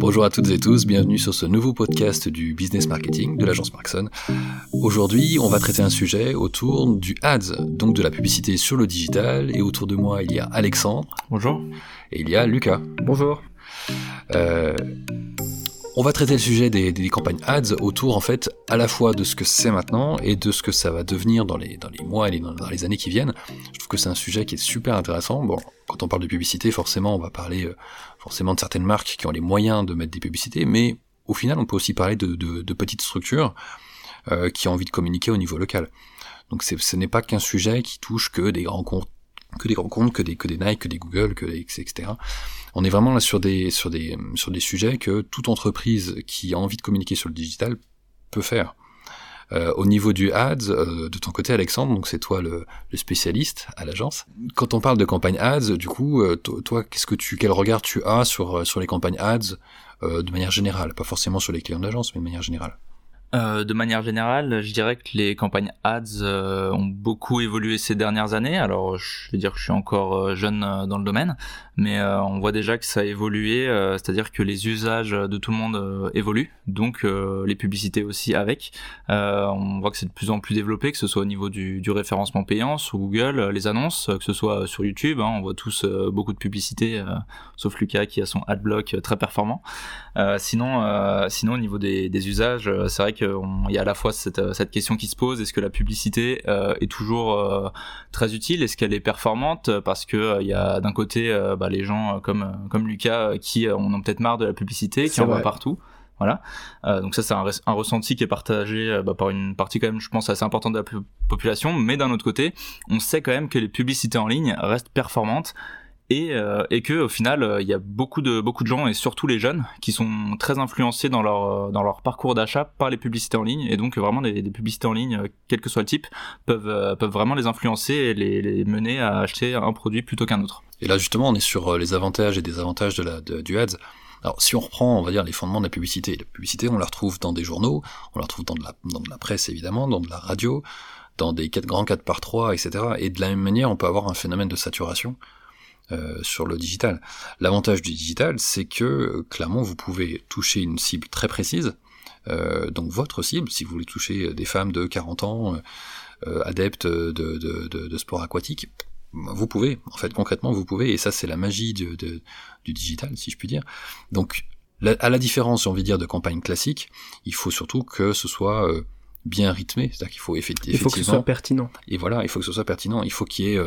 [0.00, 3.70] Bonjour à toutes et tous, bienvenue sur ce nouveau podcast du business marketing de l'agence
[3.74, 4.08] Markson.
[4.72, 8.86] Aujourd'hui, on va traiter un sujet autour du ads, donc de la publicité sur le
[8.86, 11.14] digital, et autour de moi, il y a Alexandre.
[11.28, 11.60] Bonjour.
[12.12, 12.80] Et il y a Lucas.
[13.02, 13.42] Bonjour.
[14.34, 14.74] Euh,
[16.00, 19.22] on va traiter le sujet des, campagnes ads autour en fait à la fois de
[19.22, 22.40] ce que c'est maintenant et de ce que ça va devenir dans les, mois et
[22.40, 23.34] dans, les années qui viennent.
[23.74, 25.44] Je trouve que c'est un sujet qui est super intéressant.
[25.44, 25.58] Bon,
[25.88, 27.76] quand on parle de publicité, forcément, on va parler euh,
[28.18, 31.58] forcément de certaines marques qui ont les moyens de mettre des publicités, mais au final,
[31.58, 33.54] on peut aussi parler de, de, petites structures
[34.32, 35.90] euh, qui ont envie de communiquer au niveau local.
[36.48, 39.10] Donc ce n'est pas qu'un sujet qui touche que des grands comptes
[39.58, 42.10] que des grands comptes, que des, que des Nike, que des Google, que des, etc.
[42.74, 46.54] On est vraiment là sur des, sur des, sur des sujets que toute entreprise qui
[46.54, 47.76] a envie de communiquer sur le digital
[48.30, 48.74] peut faire.
[49.52, 52.96] Euh, au niveau du ads, euh, de ton côté Alexandre, donc c'est toi le, le,
[52.96, 54.26] spécialiste à l'agence.
[54.54, 57.82] Quand on parle de campagne ads, du coup, euh, toi, qu'est-ce que tu, quel regard
[57.82, 59.56] tu as sur sur les campagnes ads
[60.02, 62.78] de manière générale, pas forcément sur les clients d'agence, mais de manière générale
[63.32, 67.94] euh, de manière générale, je dirais que les campagnes ads euh, ont beaucoup évolué ces
[67.94, 68.58] dernières années.
[68.58, 71.36] Alors, je vais dire que je suis encore euh, jeune dans le domaine,
[71.80, 75.56] mais on voit déjà que ça a évolué, c'est-à-dire que les usages de tout le
[75.56, 78.72] monde évoluent, donc les publicités aussi avec.
[79.08, 81.82] on voit que c'est de plus en plus développé, que ce soit au niveau du,
[81.90, 85.20] référencement payant sur Google, les annonces, que ce soit sur YouTube.
[85.20, 87.02] Hein, on voit tous beaucoup de publicités,
[87.56, 89.62] sauf Lucas qui a son adblock très performant.
[90.38, 94.12] sinon, sinon au niveau des, usages, c'est vrai que il y a à la fois
[94.12, 97.68] cette, euh, question qui se pose est-ce que la publicité euh, est toujours euh,
[98.12, 98.62] très utile?
[98.62, 99.70] Est-ce qu'elle est performante?
[99.80, 103.92] Parce que il y a d'un côté bah, les gens comme comme Lucas qui en
[103.92, 105.78] ont peut-être marre de la publicité, qui en voient partout.
[106.18, 106.42] Voilà.
[106.84, 110.02] donc ça, c'est un, un, ressenti qui est partagé bah, par une partie quand même,
[110.02, 110.84] je pense, assez importante de la
[111.28, 111.72] population.
[111.72, 112.52] Mais d'un autre côté,
[112.90, 115.54] on sait quand même que les publicités en ligne restent performantes
[116.10, 118.94] et, euh, que au final euh, il y a beaucoup de beaucoup de gens et
[118.94, 122.90] surtout les jeunes qui sont très influencés dans leur euh, dans leur parcours d'achat par
[122.90, 125.86] les publicités en ligne et donc vraiment des, publicités en ligne quel que soit le
[125.86, 126.06] type
[126.46, 130.62] peuvent peuvent vraiment les influencer et les, mener à acheter un produit plutôt qu'un autre.
[130.80, 133.76] Et là justement on est sur les avantages et désavantages de la du ads.
[134.22, 136.76] Alors si on reprend, on va dire, les fondements de la publicité, la publicité, on
[136.76, 137.82] la retrouve dans des journaux,
[138.14, 140.62] on la retrouve dans de la, dans la presse évidemment, dans de la radio,
[141.16, 142.84] dans des quatre, grands 4 par 3, etc.
[142.98, 145.16] Et de la même manière, on peut avoir un phénomène de saturation
[145.92, 147.00] euh, sur le digital.
[147.40, 151.76] L'avantage du digital, c'est que clairement vous pouvez toucher une cible très précise,
[152.28, 155.56] euh, donc votre cible, si vous voulez toucher des femmes de 40 ans,
[156.26, 158.68] euh, adeptes de, de, de, de, sport aquatique,
[159.12, 163.16] vous pouvez, en fait concrètement vous pouvez, et ça c'est la magie du, du digital,
[163.16, 163.64] si je puis dire.
[164.12, 164.44] Donc
[165.00, 166.90] à la différence, j'ai envie de dire, de campagne classique,
[167.24, 168.66] il faut surtout que ce soit
[169.24, 170.78] bien rythmé, c'est-à-dire qu'il faut effectivement...
[170.78, 171.70] Il faut que ce soit pertinent.
[171.88, 173.60] Et voilà, il faut que ce soit pertinent, il faut qu'il y ait...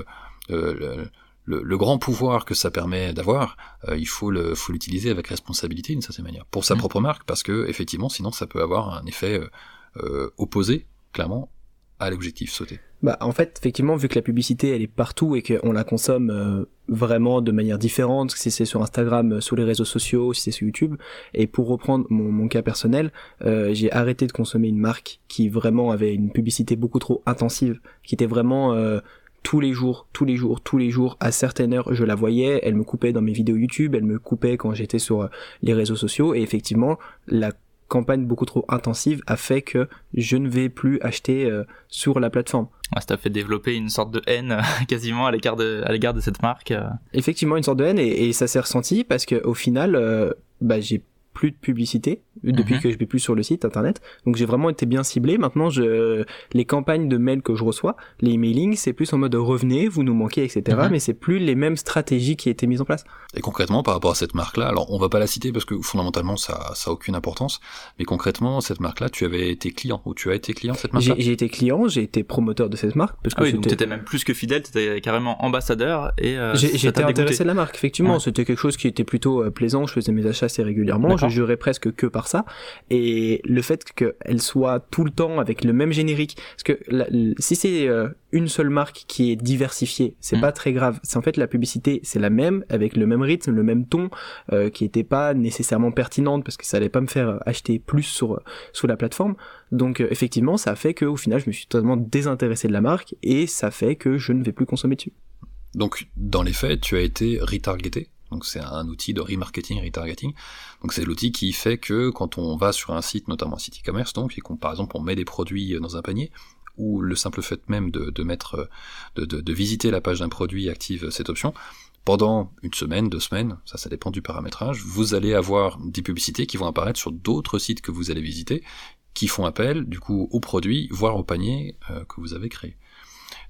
[0.49, 1.05] Euh,
[1.45, 5.93] le, grand pouvoir que ça permet d'avoir, euh, il faut le faut l'utiliser avec responsabilité
[5.93, 6.79] d'une certaine manière pour sa mmh.
[6.79, 9.49] propre marque parce que effectivement sinon ça peut avoir un effet euh,
[9.97, 11.49] euh, opposé clairement
[11.99, 12.79] à l'objectif sauté.
[13.01, 16.65] Bah en fait effectivement vu que la publicité elle est partout et qu'on la consomme
[16.87, 20.65] vraiment de manière différente, si c'est sur Instagram, sur les réseaux sociaux, si c'est sur
[20.65, 20.95] YouTube.
[21.33, 23.11] Et pour reprendre mon, mon cas personnel,
[23.41, 28.15] j'ai arrêté de consommer une marque qui vraiment avait une publicité beaucoup trop intensive, qui
[28.15, 28.73] était vraiment
[29.43, 32.61] tous les jours, tous les jours, tous les jours, à certaines heures, je la voyais,
[32.63, 35.27] elle me coupait dans mes vidéos YouTube, elle me coupait quand j'étais sur euh,
[35.61, 37.51] les réseaux sociaux, et effectivement, la
[37.89, 42.29] campagne beaucoup trop intensive a fait que je ne vais plus acheter euh, sur la
[42.29, 42.67] plateforme.
[42.95, 46.41] Ouais, ça t'a fait développer une sorte de haine quasiment à l'égard de, de cette
[46.41, 46.71] marque.
[46.71, 46.87] Euh.
[47.13, 50.79] Effectivement, une sorte de haine, et, et ça s'est ressenti parce que au final, bah,
[50.79, 51.03] j'ai
[51.33, 52.81] plus de publicité depuis mhm.
[52.81, 54.01] que je vais plus sur le site internet.
[54.25, 55.37] Donc j'ai vraiment été bien ciblé.
[55.37, 56.23] Maintenant, je,
[56.53, 60.03] les campagnes de mails que je reçois, les emailing, c'est plus en mode revenez, vous
[60.03, 60.77] nous manquez, etc.
[60.77, 60.89] Mhm.
[60.91, 63.03] Mais c'est plus les mêmes stratégies qui étaient mises en place.
[63.35, 65.79] Et concrètement, par rapport à cette marque-là, alors on va pas la citer parce que
[65.81, 67.59] fondamentalement ça, ça a aucune importance.
[67.99, 70.93] Mais concrètement, cette marque-là, tu avais été client ou tu as été client de cette
[70.93, 71.15] marque-là?
[71.17, 73.87] J'ai été client, j'ai été promoteur de cette marque parce que ah oui, donc t'étais
[73.87, 77.75] même plus que fidèle, t'étais carrément ambassadeur et euh, j'étais intéressé de la marque.
[77.75, 79.85] Effectivement, c'était quelque chose qui était plutôt euh, plaisant.
[79.85, 81.15] Je faisais mes achats assez régulièrement.
[81.29, 82.45] Je jurais presque que par ça.
[82.89, 86.79] Et le fait qu'elle soit tout le temps avec le même générique, parce que
[87.39, 90.41] si c'est euh, une seule marque qui est diversifiée, c'est mm.
[90.41, 90.99] pas très grave.
[91.03, 94.09] C'est en fait la publicité, c'est la même, avec le même rythme, le même ton,
[94.51, 98.03] euh, qui était pas nécessairement pertinente parce que ça allait pas me faire acheter plus
[98.03, 98.41] sur
[98.73, 99.35] sur la plateforme.
[99.71, 102.73] Donc euh, effectivement, ça a fait que au final, je me suis totalement désintéressé de
[102.73, 105.13] la marque et ça fait que je ne vais plus consommer dessus.
[105.75, 110.33] Donc dans les faits, tu as été retargeté donc c'est un outil de remarketing, retargeting.
[110.81, 113.79] Donc c'est l'outil qui fait que quand on va sur un site, notamment un site
[113.79, 116.31] e-commerce, donc, et qu'on par exemple on met des produits dans un panier,
[116.77, 118.69] ou le simple fait même de, mettre,
[119.15, 121.53] de, visiter la page d'un produit active cette option,
[122.03, 126.47] pendant une semaine, deux semaines, ça ça dépend du paramétrage, vous allez avoir des publicités
[126.47, 128.63] qui vont apparaître sur d'autres sites que vous allez visiter,
[129.13, 132.75] qui font appel du coup au produit, voire au panier euh, que vous avez créé.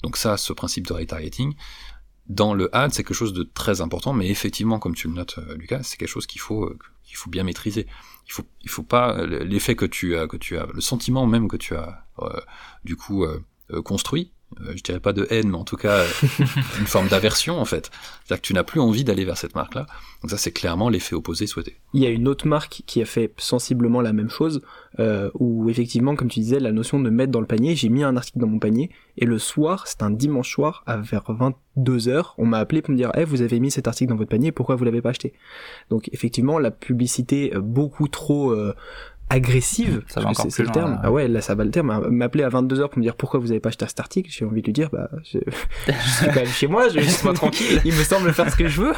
[0.03, 1.55] Donc ça, ce principe de retargeting,
[2.27, 5.39] dans le ad, c'est quelque chose de très important, mais effectivement, comme tu le notes,
[5.39, 7.85] euh, Lucas, c'est quelque chose qu'il faut euh, qu'il faut bien maîtriser.
[8.27, 11.49] Il faut il faut pas l'effet que tu as que tu as le sentiment même
[11.49, 12.05] que tu as
[12.85, 13.25] du coup
[13.83, 14.31] construit
[14.61, 16.07] euh, je dirais pas de haine, mais en tout cas euh,
[16.79, 17.91] une forme d'aversion en fait.
[18.23, 19.85] C'est-à-dire que tu n'as plus envie d'aller vers cette marque-là.
[20.21, 21.75] Donc ça, c'est clairement l'effet opposé souhaité.
[21.93, 24.61] Il y a une autre marque qui a fait sensiblement la même chose,
[24.99, 28.03] euh, où effectivement, comme tu disais, la notion de mettre dans le panier, j'ai mis
[28.03, 32.33] un article dans mon panier, et le soir, c'est un dimanche soir, à vers 22h,
[32.37, 34.53] on m'a appelé pour me dire, eh, vous avez mis cet article dans votre panier,
[34.53, 35.33] pourquoi vous l'avez pas acheté?
[35.89, 38.55] Donc effectivement, la publicité beaucoup trop
[39.33, 40.99] agressive, c'est le terme.
[41.03, 42.07] Ah ouais, là ça va le terme.
[42.09, 44.61] M'appeler à 22h pour me dire pourquoi vous avez pas acheté cet article, j'ai envie
[44.61, 45.39] de lui dire bah je,
[46.17, 47.81] suis quand même chez moi, je suis moi tranquille.
[47.83, 48.93] Il me semble faire ce que je veux.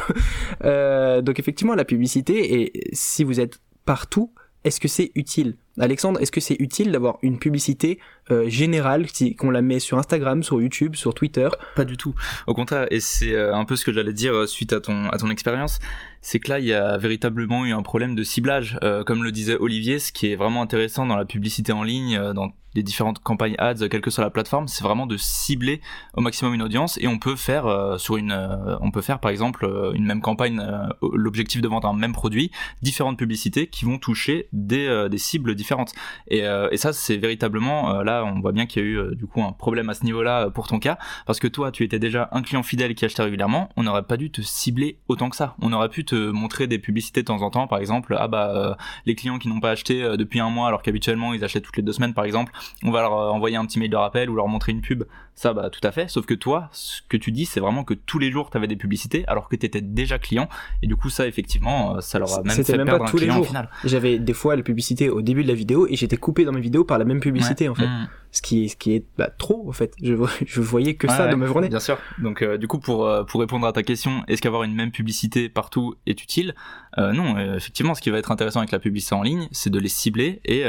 [0.64, 4.32] Euh, donc effectivement la publicité et si vous êtes partout,
[4.66, 5.54] est-ce que c'est utile?
[5.78, 8.00] Alexandre, est-ce que c'est utile d'avoir une publicité
[8.32, 9.06] euh, générale,
[9.38, 11.48] qu'on la met sur Instagram, sur YouTube, sur Twitter?
[11.76, 12.16] Pas du tout.
[12.48, 15.08] Au contraire, et c'est euh, un peu ce que j'allais dire euh, suite à ton
[15.10, 15.78] à ton expérience,
[16.26, 19.56] c'est que là il y a véritablement eu un problème de ciblage, comme le disait
[19.56, 23.56] Olivier, ce qui est vraiment intéressant dans la publicité en ligne, dans les différentes campagnes
[23.58, 25.80] ads, quelle que soit la plateforme, c'est vraiment de cibler
[26.14, 29.18] au maximum une audience et on peut faire euh, sur une, euh, on peut faire
[29.18, 30.62] par exemple euh, une même campagne,
[31.00, 32.50] l'objectif de vendre un même produit,
[32.82, 35.94] différentes publicités qui vont toucher des, cibles différentes.
[36.28, 36.44] Et
[36.76, 39.88] ça, c'est véritablement là, on voit bien qu'il y a eu du coup un problème
[39.88, 42.94] à ce niveau-là pour ton cas, parce que toi, tu étais déjà un client fidèle
[42.94, 45.56] qui achetait régulièrement, on n'aurait pas dû te cibler autant que ça.
[45.62, 48.76] On aurait pu te montrer des publicités de temps en temps, par exemple, ah bah
[49.04, 51.82] les clients qui n'ont pas acheté depuis un mois alors qu'habituellement ils achètent toutes les
[51.82, 52.52] deux semaines par exemple,
[52.82, 55.04] on va leur euh, envoyer un petit mail de rappel ou leur montrer une pub.
[55.36, 56.08] Ça, bah, tout à fait.
[56.08, 58.66] Sauf que toi, ce que tu dis, c'est vraiment que tous les jours, tu avais
[58.66, 60.48] des publicités alors que tu étais déjà client.
[60.82, 63.18] Et du coup, ça, effectivement, euh, ça leur a même fait même perdre pas tous
[63.18, 63.46] les jours.
[63.84, 66.62] J'avais des fois la publicité au début de la vidéo et j'étais coupé dans mes
[66.62, 67.86] vidéos par la même publicité, en fait.
[67.86, 68.08] Mmh.
[68.32, 69.92] Ce qui est, ce qui est bah, trop, en fait.
[70.02, 70.14] Je,
[70.46, 71.68] je voyais que ça dans ma journée.
[71.68, 71.98] Bien sûr.
[72.18, 75.50] Donc, euh, du coup, pour, pour répondre à ta question, est-ce qu'avoir une même publicité
[75.50, 76.54] partout est utile?
[76.96, 79.88] Non, effectivement, ce qui va être intéressant avec la publicité en ligne, c'est de les
[79.88, 80.64] cibler et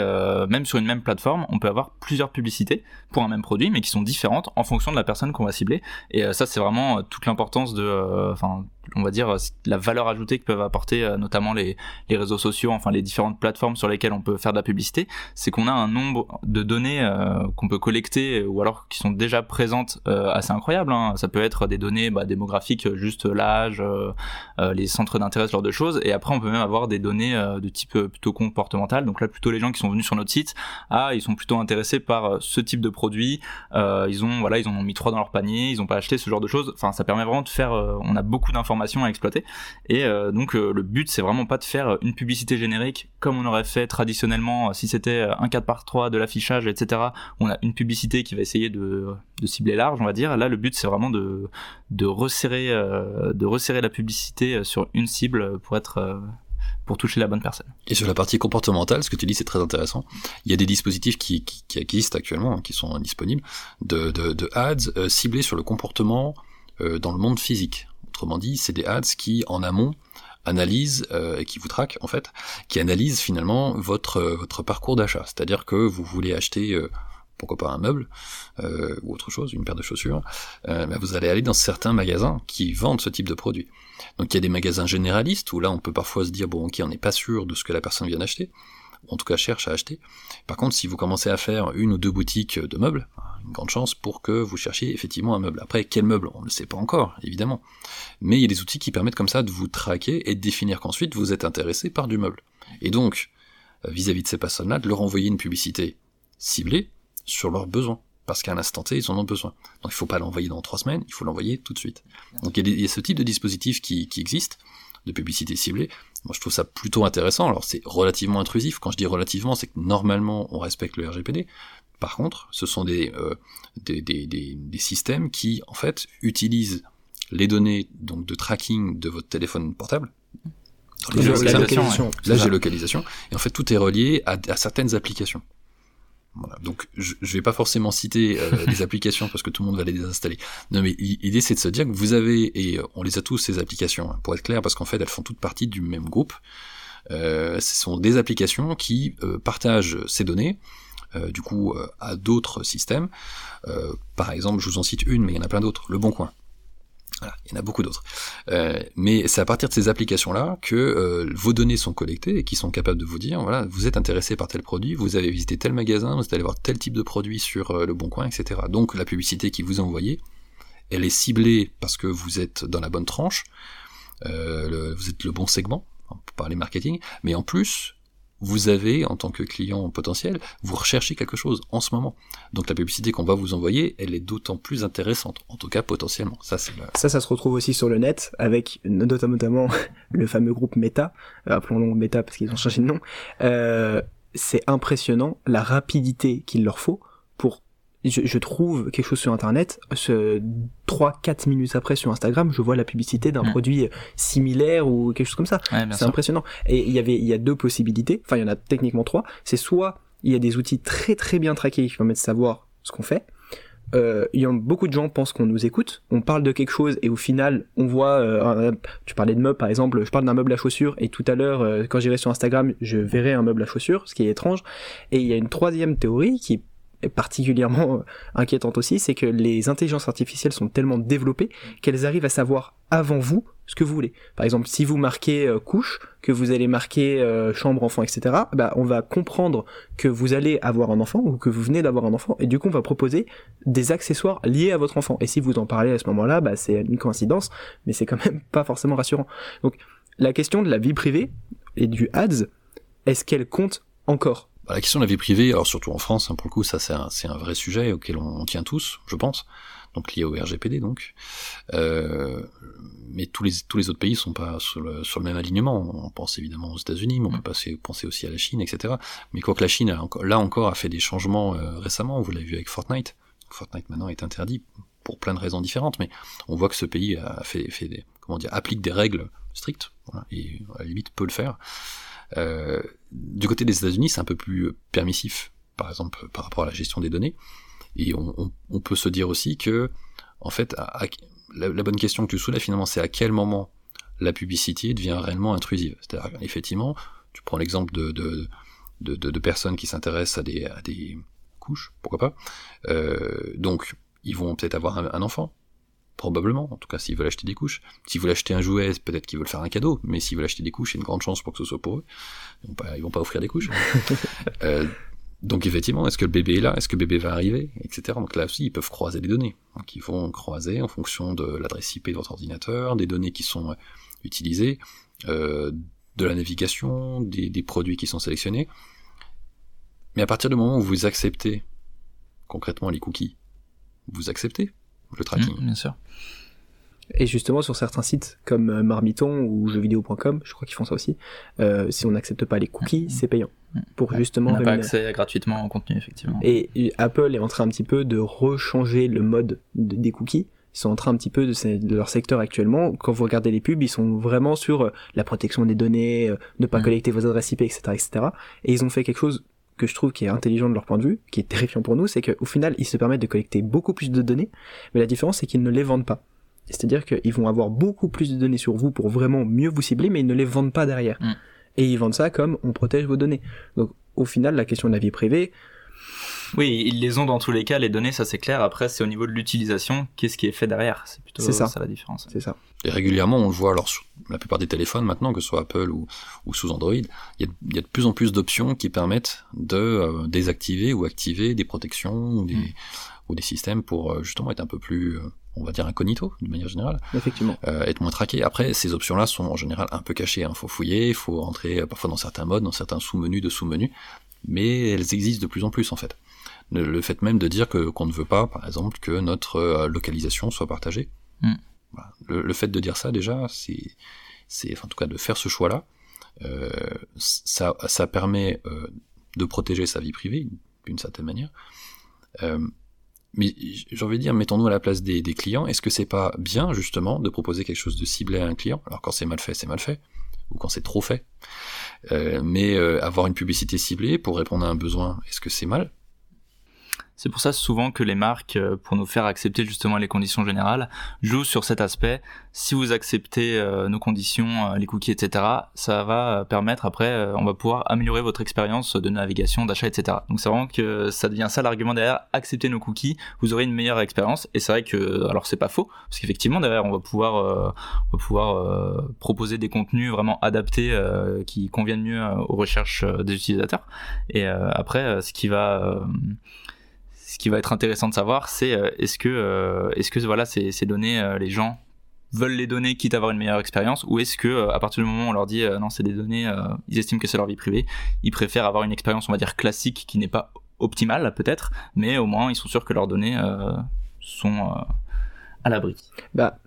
[0.50, 3.82] même sur une même plateforme, on peut avoir plusieurs publicités pour un même produit, mais
[3.82, 5.82] qui sont différentes en fonction de la personne qu'on va cibler.
[6.12, 8.34] Et euh, ça, c'est vraiment euh, toute l'importance de, euh,
[8.96, 9.36] on va dire
[9.66, 11.78] la valeur ajoutée que peuvent apporter notamment les,
[12.10, 15.52] réseaux sociaux, enfin les différentes plateformes sur lesquelles on peut faire de la publicité, c'est
[15.52, 17.08] qu'on a un nombre de données
[17.56, 20.92] qu'on peut collecter ou alors qui sont déjà présentes assez incroyables.
[20.92, 21.14] Hein.
[21.16, 23.84] Ça peut être des données bah, démographiques, juste l'âge,
[24.58, 26.00] les centres d'intérêt, ce genre de choses.
[26.04, 29.06] Et après, on peut même avoir des données de type plutôt comportemental.
[29.06, 30.56] Donc là, plutôt les gens qui sont venus sur notre site,
[30.90, 33.42] ah, ils sont plutôt intéressés par ce type de produit.
[33.74, 36.18] ils ont, voilà, ils en ont mis trois dans leur panier, ils ont pas acheté
[36.18, 36.72] ce genre de choses.
[36.74, 37.72] Enfin, ça permet vraiment de faire.
[37.72, 39.44] on a beaucoup d'informations à exploiter.
[39.90, 43.38] Et euh, donc euh, le but c'est vraiment pas de faire une publicité générique comme
[43.38, 47.02] on aurait fait traditionnellement si c'était un 4 par 3 de l'affichage, etc.
[47.40, 49.16] On a une publicité qui va essayer de,
[49.46, 50.36] cibler large, on va dire.
[50.38, 51.50] Là, le but c'est vraiment de,
[52.06, 56.22] resserrer, euh, de resserrer la publicité sur une cible pour être
[56.88, 57.68] pour toucher la bonne personne.
[57.86, 60.06] Et sur la partie comportementale, ce que tu dis c'est très intéressant.
[60.46, 61.44] Il y a des dispositifs qui,
[61.76, 63.44] existent actuellement, hein, qui sont disponibles,
[63.82, 66.34] de, ads euh, ciblés sur le comportement
[66.82, 67.88] euh, dans le monde physique.
[68.18, 69.94] Autrement dit, c'est des ads qui, en amont,
[70.46, 72.32] analysent euh, et qui vous traquent en fait,
[72.68, 75.24] qui analysent finalement votre votre parcours d'achat.
[75.26, 76.76] C'est-à-dire que vous voulez acheter
[77.38, 78.10] pourquoi pas un meuble
[78.60, 80.22] euh, ou autre chose, une paire de chaussures,
[80.68, 83.68] euh, vous allez aller dans certains magasins qui vendent ce type de produit.
[84.18, 86.66] Donc il y a des magasins généralistes où là on peut parfois se dire bon
[86.66, 88.50] ok on n'est pas sûr de ce que la personne vient d'acheter,
[89.04, 90.00] ou en tout cas cherche à acheter.
[90.46, 93.08] Par contre si vous commencez à faire une ou deux boutiques de meubles,
[93.46, 95.60] une grande chance pour que vous cherchiez effectivement un meuble.
[95.62, 96.30] Après quel meuble?
[96.34, 97.62] On ne le sait pas encore évidemment,
[98.22, 100.42] mais il y a des outils qui permettent comme ça de vous traquer et de
[100.42, 102.42] définir qu'ensuite vous êtes intéressé par du meuble.
[102.82, 103.30] Et donc
[103.86, 105.98] vis à -vis de ces personnes-là, de leur envoyer une publicité
[106.38, 106.90] ciblée
[107.26, 108.00] sur leurs besoins.
[108.26, 109.54] Parce qu'à un instant T, ils en ont besoin.
[109.82, 112.04] Donc il faut pas l'envoyer dans trois semaines, il faut l'envoyer tout de suite.
[112.44, 114.60] Donc il y, a ce type de dispositif qui, qui existe,
[115.06, 115.90] de publicité ciblée.
[116.26, 117.48] Moi je trouve ça plutôt intéressant.
[117.48, 118.80] Alors c'est relativement intrusif.
[118.80, 121.48] Quand je dis relativement, c'est que normalement on respecte le RGPD.
[122.00, 123.36] Par contre, ce sont des, euh,
[123.84, 126.84] des, des, des, des, systèmes qui en fait utilisent
[127.32, 130.12] les données donc de tracking de votre téléphone portable.
[131.16, 132.12] La localisation.
[132.26, 133.04] La géolocalisation.
[133.32, 135.42] Et en fait tout est relié à, à certaines applications.
[136.62, 139.78] Donc je, je vais pas forcément citer euh, les applications parce que tout le monde
[139.78, 140.38] va les désinstaller.
[140.72, 143.38] Non mais l'idée c'est de se dire que vous avez et on les a tous
[143.38, 146.10] ces applications hein, pour être clair parce qu'en fait elles font toutes partie du même
[146.10, 146.34] groupe.
[147.12, 150.60] Euh, ce sont des applications qui euh, partagent ces données
[151.16, 153.10] euh, du coup à d'autres systèmes.
[154.16, 155.86] par exemple, je vous en cite une, mais il y en a plein d'autres.
[155.90, 156.32] Le Bon Coin.
[157.22, 158.04] Il y en a beaucoup d'autres.
[158.50, 162.44] Euh, mais c'est à partir de ces applications-là que euh, vos données sont collectées et
[162.44, 165.32] qui sont capables de vous dire, voilà, vous êtes intéressé par tel produit, vous avez
[165.32, 168.10] visité tel magasin, vous êtes allé voir tel type de produit sur euh, le bon
[168.10, 168.62] coin, etc.
[168.70, 170.20] Donc la publicité qui vous est envoyée,
[170.90, 173.44] elle est ciblée parce que vous êtes dans la bonne tranche,
[174.24, 177.97] vous êtes le bon segment, pour parler marketing, mais en plus,
[178.40, 182.16] vous avez, en tant que client potentiel, vous recherchez quelque chose en ce moment.
[182.54, 185.82] Donc la publicité qu'on va vous envoyer, elle est d'autant plus intéressante, en tout cas
[185.82, 186.38] potentiellement.
[186.42, 189.68] Ça, c'est ça, ça se retrouve aussi sur le net, avec notamment
[190.12, 191.14] le fameux groupe Meta,
[191.50, 193.00] euh, appelons-le Meta parce qu'ils ont changé de nom.
[193.42, 194.02] Euh,
[194.34, 197.00] c'est impressionnant la rapidité qu'il leur faut
[197.38, 197.62] pour
[198.10, 200.42] je, trouve quelque chose sur internet, ce
[200.88, 203.52] 3-4 minutes après sur Instagram, je vois la publicité d'un mm.
[203.52, 205.62] produit similaire ou quelque chose comme ça.
[205.92, 206.44] c'est impressionnant.
[206.66, 208.22] Et il y avait, il y a deux possibilités.
[208.26, 209.24] Enfin, il y en a techniquement trois.
[209.44, 212.68] C'est soit il y a des outils très très bien traqués qui permettent de savoir
[212.84, 213.26] ce qu'on fait.
[213.96, 216.72] Euh, il y a beaucoup de gens pensent qu'on nous écoute, on parle de quelque
[216.72, 218.74] chose et au final on voit, euh,
[219.06, 221.36] tu parlais de meubles par exemple, je parle d'un meuble à chaussures et tout à
[221.36, 224.32] l'heure euh, quand j'irai sur Instagram je verrai un meuble à chaussures, ce qui est
[224.32, 224.62] étrange.
[225.12, 226.62] Et il y a une troisième théorie qui est
[227.14, 231.50] particulièrement euh, inquiétante aussi, c'est que les intelligences artificielles sont tellement développées
[231.82, 234.14] qu'elles arrivent à savoir avant vous ce que vous voulez.
[234.36, 238.36] Par exemple, si vous marquez euh, couche, que vous allez marquer euh, chambre, enfant, etc.,
[238.54, 239.66] bah, on va comprendre
[239.98, 242.60] que vous allez avoir un enfant ou que vous venez d'avoir un enfant, et du
[242.60, 243.26] coup, on va proposer
[243.66, 245.18] des accessoires liés à votre enfant.
[245.20, 247.50] Et si vous en parlez à ce moment-là, bah, c'est une coïncidence,
[247.86, 249.28] mais c'est quand même pas forcément rassurant.
[249.64, 249.76] Donc,
[250.18, 251.32] la question de la vie privée
[251.76, 252.46] et du ads,
[253.06, 254.50] est-ce qu'elle compte encore?
[254.68, 256.64] Bah, la question de la vie privée, alors surtout en France, hein, pour le coup,
[256.64, 259.46] ça c'est un, un, vrai sujet auquel on, tient tous, je pense,
[259.94, 261.14] donc lié au RGPD donc.
[261.74, 262.44] Euh,
[263.10, 266.06] mais tous les tous les autres pays sont pas sur le, sur le même alignement.
[266.06, 268.96] On pense évidemment aux États-Unis, mais on peut passer, penser aussi à la Chine, etc.
[269.34, 272.22] Mais quoi que la Chine, là encore, a fait des changements euh, récemment.
[272.22, 273.16] Vous l'avez vu avec Fortnite.
[273.50, 274.62] Fortnite maintenant est interdit
[275.06, 276.10] pour plein de raisons différentes, mais
[276.50, 279.92] on voit que ce pays a fait, fait des, comment dire, applique des règles strictes
[280.06, 281.58] voilà, et à la limite peut le faire.
[282.36, 282.82] Euh,
[283.12, 286.74] du côté des États-Unis, c'est un peu plus permissif, par exemple par rapport à la
[286.74, 287.36] gestion des données.
[287.96, 289.90] Et on, peut se dire aussi que,
[290.40, 290.76] en fait,
[291.56, 293.72] la, bonne question que tu soulèves finalement, c'est à quel moment
[294.20, 295.96] la publicité devient réellement intrusive.
[296.02, 296.96] C'est-à-dire, effectivement,
[297.34, 298.48] tu prends l'exemple de, de,
[299.02, 301.18] de, de, personnes qui s'intéressent à des, à des
[301.60, 302.36] couches, pourquoi pas.
[302.88, 305.54] Euh, donc, ils vont peut-être avoir un, enfant,
[306.18, 307.82] Probablement, en tout cas s'ils veulent acheter des couches.
[308.08, 310.64] S'ils veulent acheter un jouet, peut-être qu'ils veulent faire un cadeau, mais s'ils veulent acheter
[310.64, 312.04] des couches, il y a une grande chance pour que ce soit pour eux.
[312.64, 313.70] Ils vont pas, vont pas offrir des couches.
[314.64, 314.88] euh,
[315.44, 316.76] donc effectivement, est-ce que le bébé est là?
[316.76, 317.70] Est-ce que le bébé va arriver?
[317.82, 318.02] Etc.
[318.16, 319.56] Donc là aussi, ils peuvent croiser les données.
[319.76, 323.44] Donc ils vont croiser en fonction de l'adresse IP de votre ordinateur, des données qui
[323.44, 323.76] sont euh,
[324.24, 324.80] utilisées,
[325.28, 325.72] euh,
[326.16, 328.68] de la navigation, des, des produits qui sont sélectionnés.
[330.16, 331.64] Mais à partir du moment où vous acceptez
[332.48, 333.38] concrètement les cookies,
[334.12, 334.72] vous acceptez
[335.18, 335.56] le tracking.
[335.60, 335.96] Mmh, bien sûr.
[337.14, 340.94] Et justement, sur certains sites comme euh, Marmiton ou jeuxvideo.com, je crois qu'ils font ça
[340.94, 341.18] aussi,
[341.60, 343.10] euh, si on n'accepte pas les cookies, mmh.
[343.10, 343.50] c'est payant.
[343.74, 343.80] Mmh.
[343.96, 344.52] Pour justement.
[344.52, 346.40] On n'a pas accès gratuitement au contenu, effectivement.
[346.44, 350.48] Et Apple est en train un petit peu de rechanger le mode des cookies.
[350.74, 352.92] Ils sont en train un petit peu de, de, leur secteur actuellement.
[352.92, 356.68] Quand vous regardez les pubs, ils sont vraiment sur euh, la protection des données, ne
[356.68, 358.26] pas collecter vos adresses IP, etc., etc.
[358.64, 359.44] Et ils ont fait quelque chose
[359.78, 361.96] que je trouve qui est intelligent de leur point de vue, qui est terrifiant pour
[361.96, 364.50] nous, c'est qu'au final, ils se permettent de collecter beaucoup plus de données,
[364.94, 366.24] mais la différence, c'est qu'ils ne les vendent pas.
[366.66, 370.10] C'est-à-dire qu'ils vont avoir beaucoup plus de données sur vous pour vraiment mieux vous cibler,
[370.10, 371.18] mais ils ne les vendent pas derrière.
[371.22, 371.34] Mm.
[371.78, 373.42] Et ils vendent ça comme on protège vos données.
[373.78, 375.52] Donc au final, la question de la vie privée,
[376.56, 378.62] oui, ils les ont dans tous les cas, les données, ça c'est clair.
[378.62, 381.04] Après, c'est au niveau de l'utilisation, qu'est-ce qui est fait derrière?
[381.06, 381.72] C'est plutôt ça.
[381.80, 382.28] la différence.
[382.32, 382.56] C'est ça.
[382.84, 385.62] Et régulièrement, on le voit alors sur la plupart des téléphones maintenant, que ce soit
[385.62, 386.08] Apple ou,
[386.46, 387.08] ou sous Android, il
[387.40, 391.06] y, a, y, a, de plus en plus d'options qui permettent de euh, désactiver ou
[391.06, 392.74] activer des protections ou des, mm.
[393.30, 396.34] ou des systèmes pour euh, justement être un peu plus, euh, on va dire, incognito,
[396.42, 397.00] de manière générale.
[397.16, 397.58] Effectivement.
[397.64, 398.44] être moins traqué.
[398.44, 400.42] Après, ces options-là sont en général un peu cachées.
[400.42, 400.54] Il hein.
[400.54, 403.90] faut fouiller, il faut entrer parfois dans certains modes, dans certains sous-menus de sous-menus,
[404.48, 406.16] mais elles existent de plus en plus en fait
[406.72, 409.88] le fait même de dire que qu'on ne veut pas, par exemple, que notre euh,
[409.88, 411.10] localisation soit partagée.
[411.42, 411.54] Mm.
[412.28, 413.96] Le, fait de dire ça déjà, c'est,
[414.48, 415.86] c'est, en tout cas, de faire ce choix-là,
[416.44, 416.70] euh,
[417.16, 418.88] ça, ça permet euh,
[419.38, 420.48] de protéger sa vie privée
[420.86, 421.50] d'une certaine manière.
[422.44, 422.60] Euh,
[423.34, 425.68] mais j'ai envie de dire, mettons-nous à la place des, des clients.
[425.68, 428.82] Est-ce que c'est pas bien justement de proposer quelque chose de ciblé à un client?
[428.86, 430.00] Alors quand c'est mal fait, c'est mal fait,
[430.52, 431.26] ou quand c'est trop fait.
[432.12, 435.92] Euh, mais avoir une publicité ciblée pour répondre à un besoin, est-ce que c'est mal?
[437.18, 440.46] C'est pour ça souvent que les marques, euh, pour nous faire accepter justement les conditions
[440.46, 440.88] générales,
[441.24, 442.22] jouent sur cet aspect.
[442.52, 445.44] Si vous acceptez euh, nos conditions, euh, les cookies, etc.,
[445.74, 450.20] ça va permettre après, on va pouvoir améliorer votre expérience de navigation, d'achat, etc.
[450.30, 452.20] Donc c'est vraiment que ça devient ça l'argument derrière.
[452.34, 454.48] Acceptez nos cookies, vous aurez une meilleure expérience.
[454.54, 458.18] Et c'est vrai que, alors c'est pas faux, parce qu'effectivement derrière on va pouvoir, on
[458.18, 460.96] va pouvoir proposer des contenus vraiment adaptés
[461.48, 463.88] qui conviennent mieux aux recherches des utilisateurs.
[464.30, 466.02] Et après, ce qui va
[467.38, 470.48] ce qui va être intéressant de savoir, c'est euh, est-ce que, euh, est-ce que voilà,
[470.48, 471.78] ces, données, euh, les gens
[472.34, 475.10] veulent les donner quitte à avoir une meilleure expérience, ou est-ce que à partir du
[475.10, 476.52] moment où on leur dit non, c'est des données,
[476.90, 477.86] ils estiment que c'est leur vie privée,
[478.24, 482.18] ils préfèrent avoir une expérience, on va dire classique, qui n'est pas optimale peut-être, mais
[482.18, 483.40] au moins ils sont sûrs que leurs données
[484.20, 484.76] sont
[485.64, 485.96] à l'abri.
[486.34, 486.58] Bah,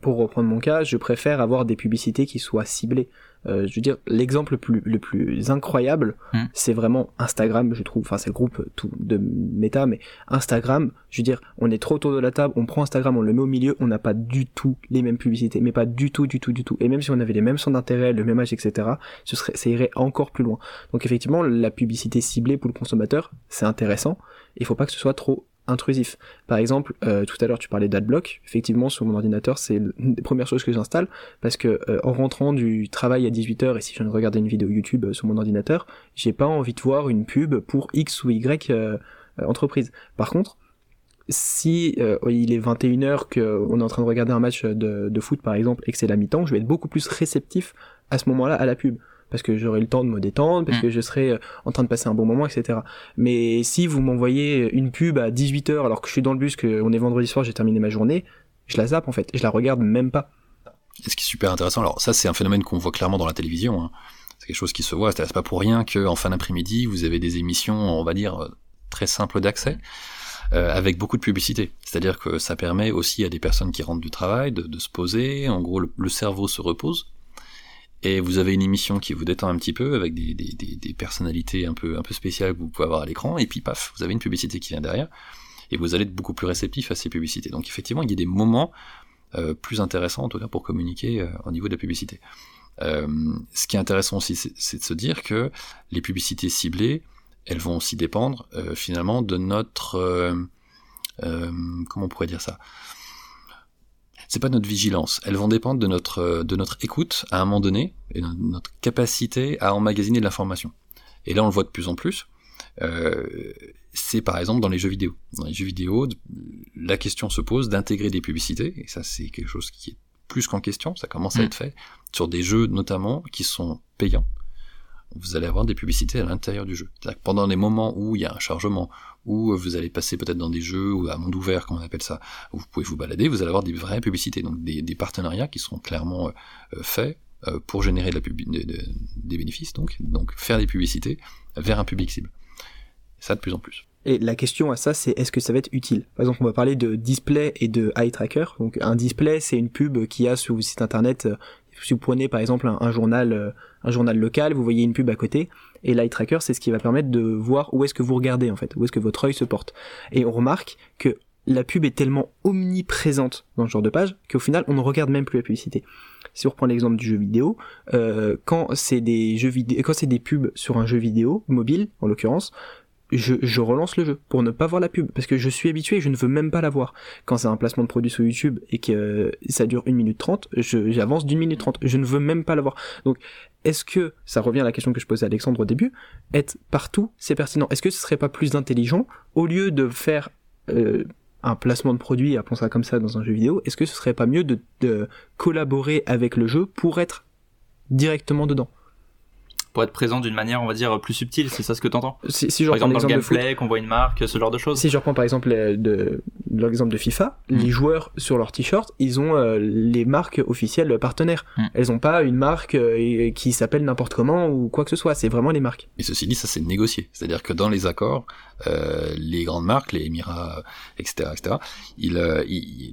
[0.00, 3.10] pour reprendre mon cas, je préfère avoir des publicités qui soient ciblées.
[3.46, 6.44] Euh, je veux dire, l'exemple le plus incroyable, hmm.
[6.52, 8.02] c'est vraiment Instagram, je trouve.
[8.04, 11.96] Enfin, c'est le groupe tout de Meta, mais Instagram, je veux dire, on est trop
[11.96, 14.14] autour de la table, on prend Instagram, on le met au milieu, on n'a pas
[14.14, 16.76] du tout les mêmes publicités, mais pas du tout, du tout, du tout.
[16.80, 18.88] Et même si on avait les mêmes centres d'intérêt, le même âge, etc.,
[19.24, 20.58] ce serait, ça irait encore plus loin.
[20.92, 24.18] Donc effectivement, la publicité ciblée pour le consommateur, c'est intéressant.
[24.56, 26.16] Il faut pas que ce soit trop intrusif.
[26.46, 28.40] Par exemple, euh, tout à l'heure tu parlais d'adblock.
[28.46, 31.08] Effectivement, sur mon ordinateur, c'est une des premières choses que j'installe
[31.40, 34.38] parce que euh, en rentrant du travail à 18h et si je viens de regarder
[34.38, 37.88] une vidéo YouTube euh, sur mon ordinateur, j'ai pas envie de voir une pub pour
[37.92, 38.70] X ou Y
[39.46, 39.92] entreprise.
[40.16, 40.58] Par contre,
[41.28, 45.40] si il est 21h qu'on est en train de regarder un match de, de foot
[45.40, 47.74] par exemple et que c'est la mi-temps, je vais être beaucoup plus réceptif
[48.10, 48.98] à ce moment-là à la pub
[49.32, 50.82] parce que j'aurai le temps de me détendre, parce mm.
[50.82, 52.78] que je serai euh, en train de passer un bon moment, etc.
[53.16, 56.54] Mais si vous m'envoyez une pub à 18h alors que je suis dans le bus,
[56.54, 58.24] qu'on est vendredi soir, j'ai terminé ma journée,
[58.66, 60.30] je la zappe en fait, je la regarde même pas.
[61.04, 63.26] Et ce qui est super intéressant, alors ça c'est un phénomène qu'on voit clairement dans
[63.26, 63.90] la télévision, hein.
[64.38, 67.18] c'est quelque chose qui se voit, c'est pas pour rien qu'en fin d'après-midi vous avez
[67.18, 68.50] des émissions, on va dire,
[68.90, 69.78] très simples d'accès.
[70.52, 71.72] Euh, avec beaucoup de publicité.
[71.82, 75.48] C'est-à-dire que ça permet aussi à des personnes qui rentrent du travail de, se poser,
[75.48, 77.10] en gros le cerveau se repose,
[78.02, 81.74] et vous avez une émission qui vous détend un petit peu avec des, personnalités un
[81.74, 83.38] peu un peu spéciales que vous pouvez avoir à l'écran.
[83.38, 85.08] Et puis paf vous avez une publicité qui vient derrière.
[85.70, 87.50] Et vous allez être beaucoup plus réceptif à ces publicités.
[87.50, 88.72] Donc effectivement il y a des moments
[89.36, 92.20] euh, plus intéressants en tout cas pour communiquer euh, au niveau de la publicité.
[92.80, 93.06] Euh,
[93.54, 95.52] ce qui est intéressant aussi c'est de se dire que
[95.90, 97.02] les publicités ciblées
[97.44, 100.36] elles vont aussi dépendre finalement de notre
[101.18, 102.58] comment on pourrait dire ça?
[104.32, 105.20] C'est pas notre vigilance.
[105.26, 108.26] Elles vont dépendre de notre, euh, de notre écoute à un moment donné et de
[108.38, 110.72] notre capacité à emmagasiner de l'information.
[111.26, 112.26] Et là, on le voit de plus en plus.
[112.80, 113.52] Euh,
[113.92, 115.14] c'est par exemple dans les jeux vidéo.
[115.34, 116.08] Dans les jeux vidéo,
[116.74, 119.96] la question se pose d'intégrer des publicités, et ça c'est quelque chose qui est
[120.28, 121.44] plus qu'en question, ça commence à mm.
[121.44, 121.74] être fait,
[122.14, 124.24] sur des jeux notamment qui sont payants.
[125.16, 126.88] Vous allez avoir des publicités à l'intérieur du jeu.
[127.22, 128.90] pendant les moments où il y a un chargement,
[129.24, 132.02] où vous allez passer peut-être dans des jeux ou à monde ouvert, comme on appelle
[132.02, 132.20] ça,
[132.52, 135.58] où vous pouvez vous balader, vous allez avoir des vraies publicités, donc des, partenariats qui
[135.58, 136.32] seront clairement euh,
[136.76, 141.18] euh, faits euh, pour générer des bénéfices, donc, donc faire des publicités
[141.56, 142.30] vers un public cible.
[143.18, 143.86] Ça de plus en plus.
[144.04, 146.06] Et la question à ça, c'est est-ce que ça va être utile?
[146.16, 148.46] Par exemple, on va parler de display et de eye tracker.
[148.58, 151.28] Donc, un display, c'est une pub qui a sur votre site internet.
[151.82, 155.16] Si vous prenez par exemple un journal, un journal local, vous voyez une pub à
[155.16, 155.48] côté,
[155.82, 158.50] et l'eye tracker, c'est ce qui va permettre de voir où est-ce que vous regardez
[158.50, 159.74] en fait, où est-ce que votre œil se porte.
[160.12, 164.38] Et on remarque que la pub est tellement omniprésente dans ce genre de page qu'au
[164.38, 165.82] final on ne regarde même plus la publicité.
[166.34, 167.56] Si on reprend l'exemple du jeu vidéo,
[167.92, 172.52] euh, quand c'est des pubs sur un jeu vidéo mobile en l'occurrence,
[173.12, 175.68] je, je, relance le jeu pour ne pas voir la pub parce que je suis
[175.68, 176.94] habitué et je ne veux même pas la voir.
[177.24, 180.48] Quand c'est un placement de produit sur YouTube et que ça dure une minute trente,
[180.56, 181.78] j'avance d'une minute trente.
[181.82, 182.76] Je ne veux même pas la voir.
[183.04, 183.18] Donc,
[183.64, 185.92] est-ce que, ça revient à la question que je posais à Alexandre au début,
[186.34, 187.68] être partout, c'est pertinent.
[187.70, 190.30] Est-ce que ce serait pas plus intelligent, au lieu de faire
[190.70, 191.04] euh,
[191.42, 193.94] un placement de produit, appelons ça comme ça dans un jeu vidéo, est-ce que ce
[193.94, 197.24] serait pas mieux de, de collaborer avec le jeu pour être
[197.90, 198.70] directement dedans?
[199.72, 201.50] Pour être présent d'une manière, on va dire, plus subtile.
[201.50, 203.78] C'est ça ce que t'entends si, si je Par exemple, dans le gameplay, qu'on voit
[203.78, 204.78] une marque, ce genre de choses.
[204.78, 207.56] Si je reprends par exemple de, l'exemple de FIFA, mm.
[207.56, 211.44] les joueurs sur leur t-shirt, ils ont euh, les marques officielles partenaires.
[211.56, 211.66] Mm.
[211.74, 215.14] Elles ont pas une marque euh, qui s'appelle n'importe comment ou quoi que ce soit.
[215.14, 215.88] C'est vraiment les marques.
[215.98, 217.08] Et ceci dit, ça c'est négocié.
[217.12, 218.26] C'est-à-dire que dans les accords,
[218.66, 220.62] euh, les grandes marques, les Émirats,
[220.98, 221.56] etc., etc.,
[221.98, 222.44] ils, euh,